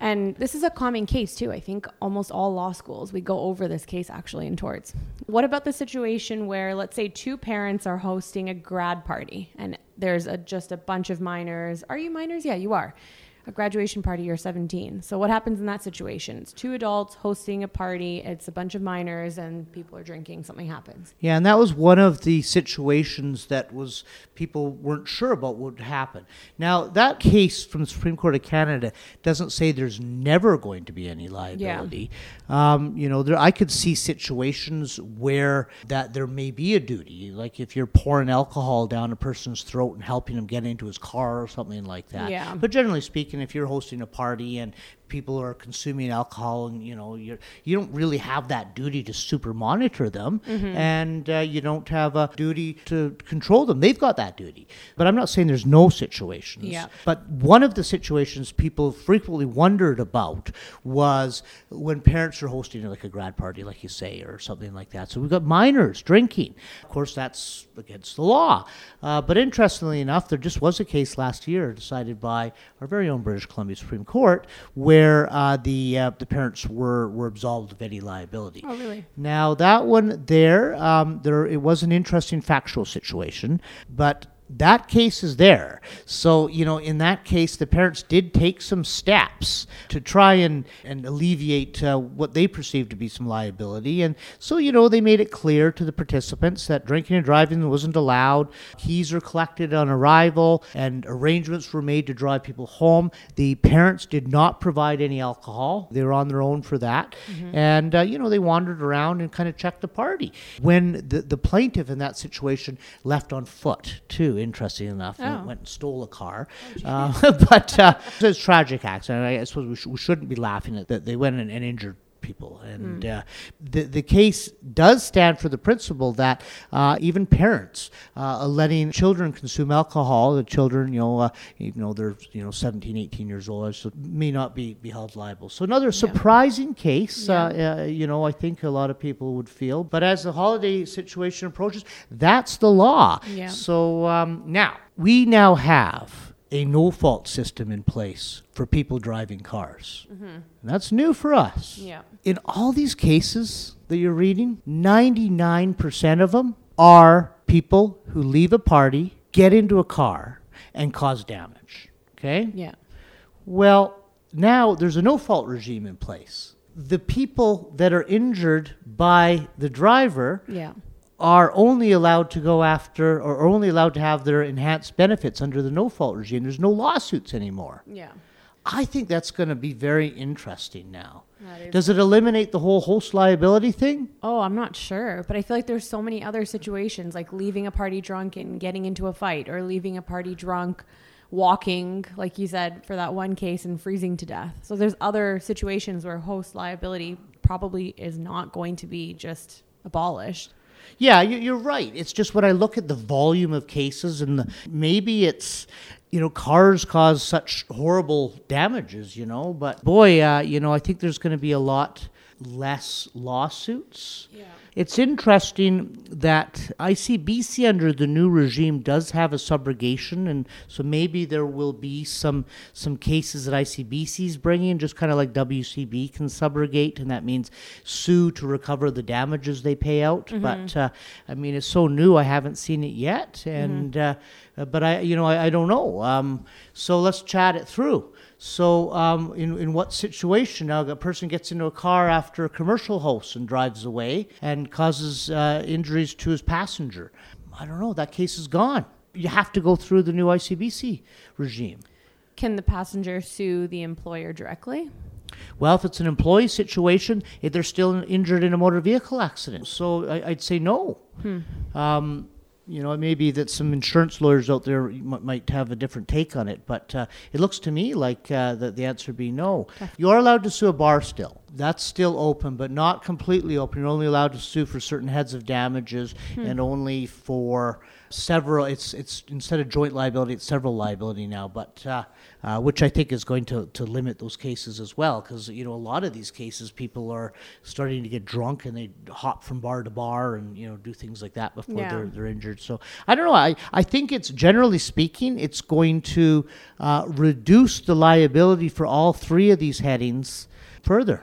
And 0.00 0.36
this 0.36 0.54
is 0.54 0.62
a 0.62 0.70
common 0.70 1.06
case 1.06 1.34
too. 1.34 1.52
I 1.52 1.60
think 1.60 1.86
almost 2.02 2.30
all 2.30 2.52
law 2.52 2.72
schools, 2.72 3.12
we 3.12 3.20
go 3.20 3.38
over 3.40 3.68
this 3.68 3.86
case 3.86 4.10
actually 4.10 4.46
in 4.46 4.56
torts. 4.56 4.92
What 5.26 5.44
about 5.44 5.64
the 5.64 5.72
situation 5.72 6.46
where, 6.46 6.74
let's 6.74 6.96
say, 6.96 7.08
two 7.08 7.36
parents 7.36 7.86
are 7.86 7.98
hosting 7.98 8.48
a 8.48 8.54
grad 8.54 9.04
party 9.04 9.50
and 9.56 9.78
there's 9.96 10.26
a, 10.26 10.36
just 10.36 10.72
a 10.72 10.76
bunch 10.76 11.10
of 11.10 11.20
minors? 11.20 11.84
Are 11.88 11.96
you 11.96 12.10
minors? 12.10 12.44
Yeah, 12.44 12.56
you 12.56 12.72
are 12.72 12.94
a 13.46 13.52
graduation 13.52 14.02
party, 14.02 14.22
you're 14.22 14.36
17. 14.36 15.02
So 15.02 15.18
what 15.18 15.30
happens 15.30 15.60
in 15.60 15.66
that 15.66 15.82
situation? 15.82 16.38
It's 16.38 16.52
two 16.52 16.72
adults 16.72 17.14
hosting 17.14 17.62
a 17.62 17.68
party. 17.68 18.18
It's 18.18 18.48
a 18.48 18.52
bunch 18.52 18.74
of 18.74 18.82
minors, 18.82 19.38
and 19.38 19.70
people 19.72 19.98
are 19.98 20.02
drinking. 20.02 20.44
Something 20.44 20.66
happens. 20.66 21.14
Yeah, 21.20 21.36
and 21.36 21.44
that 21.44 21.58
was 21.58 21.74
one 21.74 21.98
of 21.98 22.22
the 22.22 22.42
situations 22.42 23.46
that 23.46 23.72
was 23.74 24.04
people 24.34 24.70
weren't 24.70 25.08
sure 25.08 25.32
about 25.32 25.56
what 25.56 25.74
would 25.74 25.84
happen. 25.84 26.26
Now, 26.58 26.86
that 26.86 27.20
case 27.20 27.64
from 27.64 27.82
the 27.82 27.86
Supreme 27.86 28.16
Court 28.16 28.34
of 28.34 28.42
Canada 28.42 28.92
doesn't 29.22 29.50
say 29.50 29.72
there's 29.72 30.00
never 30.00 30.56
going 30.56 30.84
to 30.86 30.92
be 30.92 31.08
any 31.08 31.28
liability. 31.28 32.10
Um, 32.48 32.96
you 32.96 33.08
know, 33.08 33.22
there, 33.22 33.38
I 33.38 33.50
could 33.50 33.70
see 33.70 33.94
situations 33.94 35.00
where 35.00 35.68
that 35.88 36.12
there 36.12 36.26
may 36.26 36.50
be 36.50 36.74
a 36.74 36.80
duty, 36.80 37.30
like 37.30 37.60
if 37.60 37.76
you're 37.76 37.86
pouring 37.86 38.30
alcohol 38.30 38.86
down 38.86 39.12
a 39.12 39.16
person's 39.16 39.62
throat 39.62 39.94
and 39.94 40.02
helping 40.02 40.36
him 40.36 40.46
get 40.46 40.64
into 40.64 40.86
his 40.86 40.98
car 40.98 41.42
or 41.42 41.48
something 41.48 41.84
like 41.84 42.08
that. 42.08 42.30
Yeah. 42.30 42.54
But 42.54 42.70
generally 42.70 43.00
speaking, 43.00 43.33
if 43.40 43.54
you're 43.54 43.66
hosting 43.66 44.00
a 44.02 44.06
party 44.06 44.58
and 44.58 44.74
people 45.08 45.38
are 45.40 45.54
consuming 45.54 46.10
alcohol 46.10 46.66
and 46.66 46.82
you 46.82 46.96
know 46.96 47.14
you're 47.14 47.38
you 47.64 47.76
don't 47.76 47.92
really 47.92 48.18
have 48.18 48.48
that 48.48 48.74
duty 48.74 49.02
to 49.04 49.12
super 49.12 49.52
monitor 49.54 50.10
them. 50.10 50.40
And 50.46 51.28
uh, 51.30 51.38
you 51.38 51.60
don't 51.60 51.88
have 51.88 52.16
a 52.16 52.30
duty 52.36 52.74
to 52.86 53.16
control 53.26 53.66
them. 53.66 53.80
They've 53.80 53.98
got 53.98 54.16
that 54.16 54.36
duty. 54.36 54.66
But 54.96 55.06
i'm 55.06 55.14
not 55.14 55.28
saying 55.28 55.46
there's 55.48 55.66
no 55.66 55.88
situations. 55.88 56.64
Yeah. 56.64 56.86
but 57.04 57.28
one 57.28 57.62
of 57.62 57.74
the 57.74 57.84
situations 57.84 58.52
people 58.52 58.92
frequently 58.92 59.44
wondered 59.44 60.00
about 60.00 60.50
was 60.82 61.42
when 61.70 62.00
parents 62.00 62.42
are 62.42 62.48
hosting 62.48 62.84
like 62.88 63.04
a 63.04 63.08
grad 63.08 63.36
party 63.36 63.62
like 63.64 63.82
you 63.82 63.88
say 63.88 64.22
or 64.22 64.38
something 64.38 64.72
like 64.74 64.90
that. 64.90 65.10
So 65.10 65.20
we've 65.20 65.30
got 65.30 65.44
minors 65.44 66.02
drinking. 66.02 66.54
Of 66.82 66.88
course 66.88 67.14
that's 67.14 67.66
against 67.76 68.16
the 68.16 68.22
law. 68.22 68.66
Uh, 69.02 69.20
but 69.20 69.36
interestingly 69.36 70.00
enough 70.00 70.28
there 70.28 70.38
just 70.38 70.60
was 70.60 70.80
a 70.80 70.84
case 70.84 71.18
last 71.18 71.46
year 71.46 71.72
decided 71.72 72.20
by 72.20 72.52
our 72.80 72.86
very 72.86 73.08
own 73.08 73.22
british 73.22 73.46
columbia 73.46 73.76
supreme 73.76 74.04
court 74.04 74.46
where 74.74 74.93
uh, 75.30 75.56
the 75.56 75.98
uh, 75.98 76.10
the 76.18 76.26
parents 76.26 76.66
were 76.66 77.08
were 77.08 77.26
absolved 77.26 77.72
of 77.72 77.82
any 77.82 78.00
liability 78.00 78.62
Oh, 78.66 78.76
really? 78.76 79.04
now 79.16 79.54
that 79.54 79.86
one 79.86 80.24
there, 80.26 80.74
um, 80.76 81.20
there 81.22 81.46
it 81.46 81.60
was 81.62 81.82
an 81.82 81.92
interesting 81.92 82.40
factual 82.40 82.84
situation, 82.84 83.60
but 83.88 84.26
that 84.58 84.88
case 84.88 85.22
is 85.22 85.36
there. 85.36 85.80
So 86.06 86.48
you 86.48 86.64
know, 86.64 86.78
in 86.78 86.98
that 86.98 87.24
case, 87.24 87.56
the 87.56 87.66
parents 87.66 88.02
did 88.02 88.32
take 88.32 88.62
some 88.62 88.84
steps 88.84 89.66
to 89.88 90.00
try 90.00 90.34
and 90.34 90.64
and 90.84 91.04
alleviate 91.04 91.82
uh, 91.82 91.98
what 91.98 92.34
they 92.34 92.46
perceived 92.46 92.90
to 92.90 92.96
be 92.96 93.08
some 93.08 93.26
liability, 93.26 94.02
and 94.02 94.14
so 94.38 94.56
you 94.58 94.72
know 94.72 94.88
they 94.88 95.00
made 95.00 95.20
it 95.20 95.30
clear 95.30 95.72
to 95.72 95.84
the 95.84 95.92
participants 95.92 96.66
that 96.66 96.86
drinking 96.86 97.16
and 97.16 97.24
driving 97.24 97.68
wasn't 97.68 97.96
allowed. 97.96 98.48
Keys 98.78 99.12
are 99.12 99.20
collected 99.20 99.74
on 99.74 99.88
arrival, 99.88 100.64
and 100.74 101.04
arrangements 101.06 101.72
were 101.72 101.82
made 101.82 102.06
to 102.06 102.14
drive 102.14 102.42
people 102.42 102.66
home. 102.66 103.10
The 103.36 103.56
parents 103.56 104.06
did 104.06 104.28
not 104.28 104.60
provide 104.60 105.00
any 105.00 105.20
alcohol; 105.20 105.88
they 105.90 106.02
were 106.02 106.12
on 106.12 106.28
their 106.28 106.42
own 106.42 106.62
for 106.62 106.78
that, 106.78 107.14
and 107.52 107.94
uh, 107.94 108.00
you 108.00 108.18
know 108.18 108.28
they 108.28 108.38
wandered 108.38 108.82
around 108.82 109.20
and 109.20 109.32
kind 109.32 109.48
of 109.48 109.56
checked 109.56 109.80
the 109.80 109.88
party. 109.88 110.32
When 110.60 110.92
the 111.08 111.22
the 111.22 111.36
plaintiff 111.38 111.90
in 111.90 111.98
that 111.98 112.16
situation 112.16 112.78
left 113.02 113.32
on 113.32 113.44
foot 113.44 114.00
too, 114.08 114.38
interesting 114.44 114.88
enough, 114.88 115.18
and 115.18 115.42
Oh. 115.42 115.46
went 115.48 115.60
and 115.60 115.68
stole 115.68 116.02
a 116.04 116.06
car, 116.06 116.46
uh, 116.84 117.12
but 117.50 117.76
uh, 117.80 117.94
it's 118.20 118.38
a 118.38 118.42
tragic 118.42 118.84
accident. 118.84 119.24
I 119.24 119.42
suppose 119.44 119.68
we, 119.68 119.74
sh- 119.76 119.86
we 119.86 119.96
shouldn't 119.98 120.28
be 120.28 120.36
laughing 120.36 120.76
at 120.76 120.86
that. 120.88 121.04
They 121.04 121.16
went 121.16 121.40
and, 121.40 121.50
and 121.50 121.64
injured 121.64 121.96
people. 122.24 122.60
And 122.60 123.04
uh, 123.04 123.22
the, 123.60 123.82
the 123.82 124.02
case 124.02 124.48
does 124.72 125.04
stand 125.04 125.38
for 125.38 125.48
the 125.50 125.58
principle 125.58 126.12
that 126.12 126.42
uh, 126.72 126.96
even 127.00 127.26
parents 127.26 127.90
uh, 128.16 128.46
letting 128.46 128.90
children 128.90 129.32
consume 129.32 129.70
alcohol, 129.70 130.34
the 130.34 130.42
children, 130.42 130.92
you 130.92 131.00
know, 131.00 131.18
uh, 131.18 131.28
even 131.58 131.82
though 131.82 131.92
they're, 131.92 132.16
you 132.32 132.42
know, 132.42 132.50
17, 132.50 132.96
18 132.96 133.28
years 133.28 133.48
old, 133.48 133.74
so 133.74 133.92
may 133.96 134.30
not 134.30 134.54
be, 134.54 134.74
be 134.74 134.90
held 134.90 135.14
liable. 135.16 135.48
So 135.50 135.64
another 135.64 135.92
surprising 135.92 136.74
case, 136.74 137.28
uh, 137.28 137.78
uh, 137.80 137.84
you 137.84 138.06
know, 138.06 138.24
I 138.24 138.32
think 138.32 138.62
a 138.62 138.70
lot 138.70 138.90
of 138.90 138.98
people 138.98 139.34
would 139.34 139.48
feel. 139.48 139.84
But 139.84 140.02
as 140.02 140.24
the 140.24 140.32
holiday 140.32 140.84
situation 140.86 141.48
approaches, 141.48 141.84
that's 142.10 142.56
the 142.56 142.70
law. 142.70 143.20
Yeah. 143.28 143.48
So 143.48 144.06
um, 144.06 144.44
now, 144.46 144.78
we 144.96 145.26
now 145.26 145.54
have 145.54 146.33
a 146.54 146.64
no 146.64 146.92
fault 146.92 147.26
system 147.26 147.72
in 147.72 147.82
place 147.82 148.42
for 148.52 148.64
people 148.64 149.00
driving 149.00 149.40
cars. 149.40 150.06
Mm-hmm. 150.12 150.24
And 150.24 150.44
that's 150.62 150.92
new 150.92 151.12
for 151.12 151.34
us. 151.34 151.78
Yeah. 151.78 152.02
In 152.22 152.38
all 152.44 152.72
these 152.72 152.94
cases 152.94 153.74
that 153.88 153.96
you're 153.96 154.12
reading, 154.12 154.62
99% 154.68 156.22
of 156.22 156.30
them 156.30 156.54
are 156.78 157.34
people 157.46 157.98
who 158.10 158.22
leave 158.22 158.52
a 158.52 158.58
party, 158.60 159.14
get 159.32 159.52
into 159.52 159.80
a 159.80 159.84
car, 159.84 160.40
and 160.72 160.94
cause 160.94 161.24
damage. 161.24 161.88
Okay? 162.16 162.48
Yeah. 162.54 162.74
Well, 163.44 163.98
now 164.32 164.76
there's 164.76 164.96
a 164.96 165.02
no 165.02 165.18
fault 165.18 165.48
regime 165.48 165.86
in 165.86 165.96
place. 165.96 166.54
The 166.76 167.00
people 167.00 167.72
that 167.76 167.92
are 167.92 168.04
injured 168.04 168.76
by 168.86 169.48
the 169.58 169.68
driver 169.68 170.42
Yeah. 170.46 170.72
Are 171.18 171.52
only 171.54 171.92
allowed 171.92 172.30
to 172.32 172.40
go 172.40 172.64
after 172.64 173.20
or 173.20 173.38
are 173.38 173.46
only 173.46 173.68
allowed 173.68 173.94
to 173.94 174.00
have 174.00 174.24
their 174.24 174.42
enhanced 174.42 174.96
benefits 174.96 175.40
under 175.40 175.62
the 175.62 175.70
no 175.70 175.88
fault 175.88 176.16
regime. 176.16 176.42
There's 176.42 176.58
no 176.58 176.70
lawsuits 176.70 177.34
anymore. 177.34 177.82
Yeah. 177.86 178.12
I 178.66 178.84
think 178.86 179.08
that's 179.08 179.30
going 179.30 179.50
to 179.50 179.54
be 179.54 179.74
very 179.74 180.08
interesting 180.08 180.90
now. 180.90 181.24
Does 181.70 181.90
it 181.90 181.98
eliminate 181.98 182.52
the 182.52 182.58
whole 182.58 182.80
host 182.80 183.12
liability 183.12 183.70
thing? 183.70 184.08
Oh, 184.22 184.40
I'm 184.40 184.54
not 184.54 184.74
sure, 184.74 185.22
but 185.28 185.36
I 185.36 185.42
feel 185.42 185.58
like 185.58 185.66
there's 185.66 185.86
so 185.86 186.00
many 186.00 186.24
other 186.24 186.46
situations 186.46 187.14
like 187.14 187.34
leaving 187.34 187.66
a 187.66 187.70
party 187.70 188.00
drunk 188.00 188.36
and 188.36 188.58
getting 188.58 188.86
into 188.86 189.08
a 189.08 189.12
fight 189.12 189.50
or 189.50 189.62
leaving 189.62 189.98
a 189.98 190.02
party 190.02 190.34
drunk 190.34 190.82
walking 191.30 192.04
like 192.16 192.38
you 192.38 192.46
said 192.46 192.86
for 192.86 192.96
that 192.96 193.12
one 193.12 193.34
case 193.34 193.66
and 193.66 193.78
freezing 193.78 194.16
to 194.16 194.24
death. 194.24 194.56
So 194.62 194.74
there's 194.76 194.94
other 195.02 195.38
situations 195.40 196.06
where 196.06 196.18
host 196.18 196.54
liability 196.54 197.18
probably 197.42 197.88
is 197.88 198.18
not 198.18 198.52
going 198.52 198.76
to 198.76 198.86
be 198.86 199.12
just 199.12 199.64
abolished. 199.84 200.53
Yeah, 200.98 201.20
you- 201.22 201.38
you're 201.38 201.56
right. 201.56 201.90
It's 201.94 202.12
just 202.12 202.34
when 202.34 202.44
I 202.44 202.52
look 202.52 202.78
at 202.78 202.88
the 202.88 202.94
volume 202.94 203.52
of 203.52 203.66
cases 203.66 204.20
and 204.22 204.38
the, 204.38 204.48
maybe 204.68 205.24
it's, 205.26 205.66
you 206.10 206.20
know, 206.20 206.30
cars 206.30 206.84
cause 206.84 207.22
such 207.22 207.64
horrible 207.70 208.34
damages, 208.48 209.16
you 209.16 209.26
know, 209.26 209.52
but 209.52 209.82
boy, 209.84 210.22
uh, 210.22 210.40
you 210.40 210.60
know, 210.60 210.72
I 210.72 210.78
think 210.78 211.00
there's 211.00 211.18
going 211.18 211.32
to 211.32 211.38
be 211.40 211.52
a 211.52 211.58
lot 211.58 212.08
less 212.40 213.08
lawsuits. 213.14 214.28
Yeah. 214.32 214.44
It's 214.74 214.98
interesting 214.98 216.04
that 216.10 216.72
ICBC 216.80 217.68
under 217.68 217.92
the 217.92 218.08
new 218.08 218.28
regime 218.28 218.80
does 218.80 219.12
have 219.12 219.32
a 219.32 219.36
subrogation, 219.36 220.28
and 220.28 220.48
so 220.66 220.82
maybe 220.82 221.24
there 221.24 221.46
will 221.46 221.72
be 221.72 222.02
some 222.02 222.44
some 222.72 222.96
cases 222.96 223.44
that 223.44 223.54
ICBC 223.54 224.26
is 224.26 224.36
bringing, 224.36 224.78
just 224.78 224.96
kind 224.96 225.12
of 225.12 225.18
like 225.18 225.32
WCB 225.32 226.12
can 226.12 226.26
subrogate, 226.26 226.98
and 226.98 227.08
that 227.08 227.24
means 227.24 227.52
sue 227.84 228.32
to 228.32 228.46
recover 228.48 228.90
the 228.90 229.02
damages 229.02 229.62
they 229.62 229.76
pay 229.76 230.02
out. 230.02 230.32
But 230.40 230.76
uh, 230.76 230.88
I 231.28 231.34
mean, 231.34 231.54
it's 231.54 231.66
so 231.66 231.86
new, 231.86 232.16
I 232.16 232.24
haven't 232.24 232.56
seen 232.56 232.82
it 232.82 232.94
yet, 232.94 233.44
and 233.46 233.96
uh, 233.96 234.14
uh, 234.56 234.64
but 234.64 234.82
I, 234.82 235.00
you 235.00 235.16
know, 235.16 235.24
I, 235.24 235.46
I 235.46 235.50
don't 235.50 235.68
know. 235.68 236.02
Um, 236.02 236.44
so 236.72 237.00
let's 237.00 237.22
chat 237.22 237.56
it 237.56 237.66
through. 237.66 238.12
So, 238.38 238.92
um, 238.92 239.32
in, 239.34 239.56
in 239.58 239.72
what 239.72 239.92
situation 239.92 240.66
now 240.66 240.82
a 240.82 240.96
person 240.96 241.28
gets 241.28 241.50
into 241.50 241.64
a 241.64 241.70
car 241.70 242.08
after 242.08 242.44
a 242.44 242.48
commercial 242.48 243.00
host 243.00 243.36
and 243.36 243.48
drives 243.48 243.84
away 243.84 244.28
and 244.42 244.63
causes 244.66 245.30
uh, 245.30 245.62
injuries 245.66 246.14
to 246.14 246.30
his 246.30 246.42
passenger? 246.42 247.12
I 247.58 247.66
don't 247.66 247.80
know. 247.80 247.92
That 247.92 248.12
case 248.12 248.38
is 248.38 248.48
gone. 248.48 248.84
You 249.14 249.28
have 249.28 249.52
to 249.52 249.60
go 249.60 249.76
through 249.76 250.02
the 250.02 250.12
new 250.12 250.26
ICBC 250.26 251.02
regime. 251.36 251.80
Can 252.36 252.56
the 252.56 252.62
passenger 252.62 253.20
sue 253.20 253.68
the 253.68 253.82
employer 253.82 254.32
directly? 254.32 254.90
Well, 255.58 255.74
if 255.74 255.84
it's 255.84 256.00
an 256.00 256.06
employee 256.06 256.48
situation, 256.48 257.22
if 257.42 257.52
they're 257.52 257.62
still 257.62 258.04
injured 258.08 258.42
in 258.44 258.52
a 258.54 258.56
motor 258.56 258.80
vehicle 258.80 259.20
accident, 259.20 259.66
so 259.66 260.08
I, 260.08 260.30
I'd 260.30 260.42
say 260.42 260.58
no. 260.58 260.98
Um, 261.74 262.28
you 262.66 262.82
know, 262.82 262.92
it 262.92 262.98
may 262.98 263.14
be 263.14 263.30
that 263.32 263.50
some 263.50 263.72
insurance 263.72 264.20
lawyers 264.20 264.48
out 264.48 264.64
there 264.64 264.88
might 264.88 265.48
have 265.50 265.70
a 265.70 265.76
different 265.76 266.08
take 266.08 266.34
on 266.34 266.48
it, 266.48 266.62
but 266.66 266.94
uh, 266.94 267.06
it 267.32 267.38
looks 267.40 267.58
to 267.60 267.70
me 267.70 267.94
like 267.94 268.30
uh, 268.30 268.54
that 268.56 268.74
the 268.74 268.84
answer 268.84 269.12
would 269.12 269.16
be 269.18 269.30
no. 269.30 269.66
You're 269.98 270.16
allowed 270.16 270.42
to 270.44 270.50
sue 270.50 270.68
a 270.68 270.72
bar 270.72 271.02
still. 271.02 271.42
That's 271.56 271.84
still 271.84 272.18
open, 272.18 272.56
but 272.56 272.70
not 272.70 273.04
completely 273.04 273.56
open. 273.56 273.80
You're 273.80 273.88
only 273.88 274.06
allowed 274.06 274.32
to 274.32 274.38
sue 274.38 274.66
for 274.66 274.80
certain 274.80 275.08
heads 275.08 275.34
of 275.34 275.46
damages 275.46 276.14
and 276.36 276.58
only 276.60 277.06
for 277.06 277.80
several. 278.10 278.64
It's 278.64 278.92
it's 278.94 279.22
instead 279.28 279.60
of 279.60 279.68
joint 279.68 279.92
liability, 279.92 280.34
it's 280.34 280.44
several 280.44 280.74
liability 280.74 281.26
now. 281.28 281.46
But 281.46 281.84
uh, 281.86 282.04
uh, 282.42 282.60
which 282.60 282.82
I 282.82 282.88
think 282.88 283.12
is 283.12 283.22
going 283.24 283.44
to, 283.46 283.66
to 283.74 283.84
limit 283.84 284.18
those 284.18 284.36
cases 284.36 284.80
as 284.80 284.96
well, 284.96 285.20
because 285.20 285.48
you 285.48 285.64
know 285.64 285.72
a 285.72 285.76
lot 285.76 286.02
of 286.02 286.12
these 286.12 286.30
cases, 286.32 286.72
people 286.72 287.10
are 287.12 287.32
starting 287.62 288.02
to 288.02 288.08
get 288.08 288.24
drunk 288.24 288.64
and 288.64 288.76
they 288.76 288.90
hop 289.08 289.44
from 289.44 289.60
bar 289.60 289.82
to 289.84 289.90
bar 289.90 290.34
and 290.36 290.58
you 290.58 290.68
know 290.68 290.76
do 290.76 290.92
things 290.92 291.22
like 291.22 291.34
that 291.34 291.54
before 291.54 291.76
Yeah. 291.80 291.90
they're 291.94 292.06
they're 292.06 292.26
injured. 292.26 292.60
So 292.60 292.80
I 293.06 293.14
don't 293.14 293.26
know. 293.26 293.32
I 293.34 293.54
I 293.72 293.82
think 293.84 294.10
it's 294.10 294.30
generally 294.30 294.78
speaking, 294.78 295.38
it's 295.38 295.60
going 295.60 296.02
to 296.02 296.46
uh, 296.80 297.04
reduce 297.06 297.80
the 297.80 297.94
liability 297.94 298.68
for 298.68 298.86
all 298.86 299.12
three 299.12 299.50
of 299.50 299.58
these 299.60 299.78
headings 299.78 300.48
further. 300.82 301.22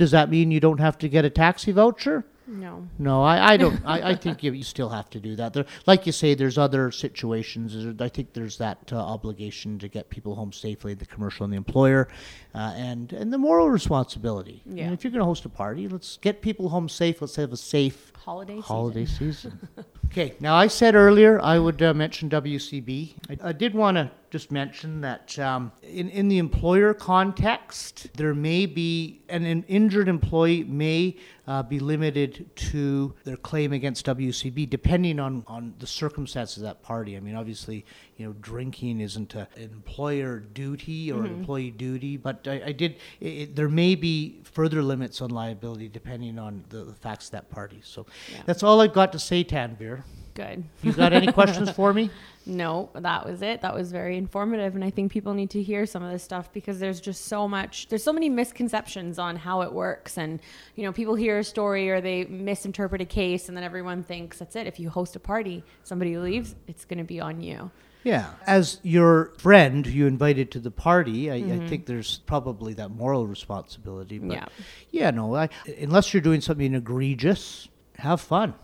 Does 0.00 0.10
that 0.12 0.30
mean 0.30 0.50
you 0.50 0.60
don't 0.60 0.80
have 0.80 0.96
to 0.98 1.08
get 1.08 1.24
a 1.24 1.30
taxi 1.30 1.72
voucher? 1.72 2.24
No. 2.46 2.88
No, 2.98 3.22
I, 3.22 3.52
I 3.52 3.56
don't. 3.56 3.80
I, 3.86 4.10
I 4.10 4.14
think 4.16 4.42
you, 4.42 4.50
you 4.52 4.64
still 4.64 4.88
have 4.88 5.08
to 5.10 5.20
do 5.20 5.36
that. 5.36 5.52
There, 5.52 5.64
like 5.86 6.04
you 6.04 6.10
say, 6.10 6.34
there's 6.34 6.58
other 6.58 6.90
situations. 6.90 7.76
I 8.00 8.08
think 8.08 8.32
there's 8.32 8.58
that 8.58 8.78
uh, 8.92 8.96
obligation 8.96 9.78
to 9.78 9.88
get 9.88 10.10
people 10.10 10.34
home 10.34 10.52
safely, 10.52 10.94
the 10.94 11.06
commercial 11.06 11.44
and 11.44 11.52
the 11.52 11.56
employer, 11.56 12.08
uh, 12.54 12.72
and 12.76 13.12
and 13.12 13.32
the 13.32 13.38
moral 13.38 13.70
responsibility. 13.70 14.62
And 14.66 14.78
Yeah. 14.78 14.90
if 14.90 15.04
you're 15.04 15.12
going 15.12 15.20
to 15.20 15.26
host 15.26 15.44
a 15.44 15.48
party, 15.48 15.86
let's 15.86 16.16
get 16.16 16.42
people 16.42 16.70
home 16.70 16.88
safe. 16.88 17.20
Let's 17.20 17.36
have 17.36 17.52
a 17.52 17.56
safe 17.56 18.12
Holiday 18.16 18.54
season. 18.56 18.62
holiday 18.66 19.06
season. 19.06 19.68
okay, 20.06 20.34
now 20.40 20.56
I 20.56 20.66
said 20.66 20.96
earlier 20.96 21.40
I 21.40 21.58
would 21.60 21.80
uh, 21.82 21.94
mention 21.94 22.28
WCB. 22.30 23.14
I, 23.30 23.50
I 23.50 23.52
did 23.52 23.74
want 23.74 23.96
to 23.96 24.10
just 24.30 24.52
mention 24.52 25.00
that 25.00 25.36
um, 25.40 25.72
in, 25.82 26.08
in 26.10 26.28
the 26.28 26.38
employer 26.38 26.94
context, 26.94 28.08
there 28.16 28.32
may 28.34 28.64
be 28.64 29.22
an, 29.28 29.44
an 29.44 29.64
injured 29.66 30.08
employee 30.08 30.62
may 30.64 31.16
uh, 31.48 31.64
be 31.64 31.80
limited 31.80 32.48
to 32.54 33.12
their 33.24 33.36
claim 33.36 33.72
against 33.72 34.06
WCB 34.06 34.70
depending 34.70 35.18
on, 35.18 35.42
on 35.48 35.74
the 35.80 35.86
circumstances 35.86 36.58
of 36.58 36.62
that 36.62 36.80
party. 36.82 37.16
I 37.16 37.20
mean, 37.20 37.34
obviously, 37.34 37.84
you 38.16 38.26
know, 38.26 38.32
drinking 38.40 39.00
isn't 39.00 39.34
a, 39.34 39.48
an 39.56 39.62
employer 39.72 40.38
duty 40.38 41.10
or 41.10 41.24
an 41.24 41.32
employee 41.34 41.72
duty, 41.72 42.16
but 42.16 42.46
I, 42.46 42.62
I 42.66 42.72
did, 42.72 42.96
it, 43.18 43.26
it, 43.26 43.56
there 43.56 43.68
may 43.68 43.96
be 43.96 44.40
further 44.44 44.80
limits 44.82 45.20
on 45.20 45.30
liability 45.30 45.88
depending 45.88 46.38
on 46.38 46.62
the, 46.68 46.84
the 46.84 46.94
facts 46.94 47.26
of 47.26 47.32
that 47.32 47.50
party. 47.50 47.80
So 47.82 48.06
Yeah. 48.32 48.42
that's 48.46 48.62
all 48.62 48.80
I've 48.80 48.92
got 48.92 49.10
to 49.12 49.18
say, 49.18 49.42
Tanvir. 49.42 50.04
Good. 50.34 50.64
You 50.82 50.92
got 50.92 51.12
any 51.12 51.32
questions 51.32 51.70
for 51.70 51.92
me? 51.92 52.10
No, 52.46 52.88
that 52.94 53.26
was 53.26 53.42
it. 53.42 53.60
That 53.60 53.74
was 53.74 53.92
very 53.92 54.16
informative. 54.16 54.74
And 54.74 54.82
I 54.82 54.88
think 54.88 55.12
people 55.12 55.34
need 55.34 55.50
to 55.50 55.62
hear 55.62 55.84
some 55.84 56.02
of 56.02 56.10
this 56.10 56.22
stuff 56.22 56.50
because 56.52 56.80
there's 56.80 56.98
just 56.98 57.26
so 57.26 57.46
much, 57.46 57.88
there's 57.88 58.02
so 58.02 58.14
many 58.14 58.30
misconceptions 58.30 59.18
on 59.18 59.36
how 59.36 59.60
it 59.60 59.72
works. 59.72 60.16
And, 60.16 60.40
you 60.74 60.84
know, 60.84 60.90
people 60.92 61.14
hear 61.14 61.38
a 61.38 61.44
story 61.44 61.90
or 61.90 62.00
they 62.00 62.24
misinterpret 62.24 63.02
a 63.02 63.04
case 63.04 63.48
and 63.48 63.56
then 63.56 63.62
everyone 63.62 64.02
thinks 64.02 64.38
that's 64.38 64.56
it. 64.56 64.66
If 64.66 64.80
you 64.80 64.88
host 64.88 65.14
a 65.16 65.20
party, 65.20 65.62
somebody 65.84 66.16
leaves, 66.16 66.56
it's 66.66 66.86
going 66.86 66.98
to 66.98 67.04
be 67.04 67.20
on 67.20 67.42
you. 67.42 67.70
Yeah. 68.04 68.30
As 68.46 68.80
your 68.82 69.32
friend 69.36 69.86
you 69.86 70.06
invited 70.06 70.50
to 70.52 70.60
the 70.60 70.70
party, 70.70 71.30
I, 71.30 71.34
I 71.34 71.40
mm-hmm. 71.40 71.68
think 71.68 71.86
there's 71.86 72.20
probably 72.20 72.72
that 72.74 72.88
moral 72.88 73.26
responsibility. 73.26 74.18
But 74.18 74.32
Yeah. 74.32 74.46
yeah, 74.90 75.10
no, 75.10 75.36
I, 75.36 75.50
unless 75.78 76.14
you're 76.14 76.22
doing 76.22 76.40
something 76.40 76.74
egregious, 76.74 77.68
have 77.98 78.20
fun. 78.22 78.54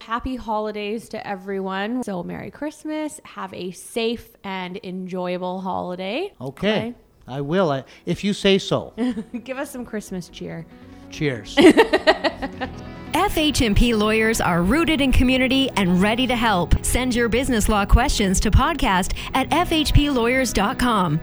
Happy 0.00 0.36
holidays 0.36 1.08
to 1.10 1.26
everyone. 1.26 2.02
So, 2.02 2.22
Merry 2.22 2.50
Christmas. 2.50 3.20
Have 3.24 3.52
a 3.52 3.70
safe 3.72 4.36
and 4.44 4.78
enjoyable 4.82 5.60
holiday. 5.60 6.32
Okay. 6.40 6.94
I 7.26 7.40
will, 7.42 7.70
I, 7.70 7.84
if 8.06 8.24
you 8.24 8.32
say 8.32 8.58
so. 8.58 8.94
Give 9.44 9.58
us 9.58 9.70
some 9.70 9.84
Christmas 9.84 10.28
cheer. 10.28 10.64
Cheers. 11.10 11.56
FH&P 13.12 13.94
lawyers 13.94 14.40
are 14.40 14.62
rooted 14.62 15.00
in 15.00 15.12
community 15.12 15.70
and 15.76 16.00
ready 16.00 16.26
to 16.26 16.36
help. 16.36 16.84
Send 16.84 17.14
your 17.14 17.28
business 17.28 17.68
law 17.68 17.84
questions 17.84 18.40
to 18.40 18.50
podcast 18.50 19.14
at 19.34 19.48
fhplawyers.com. 19.50 21.20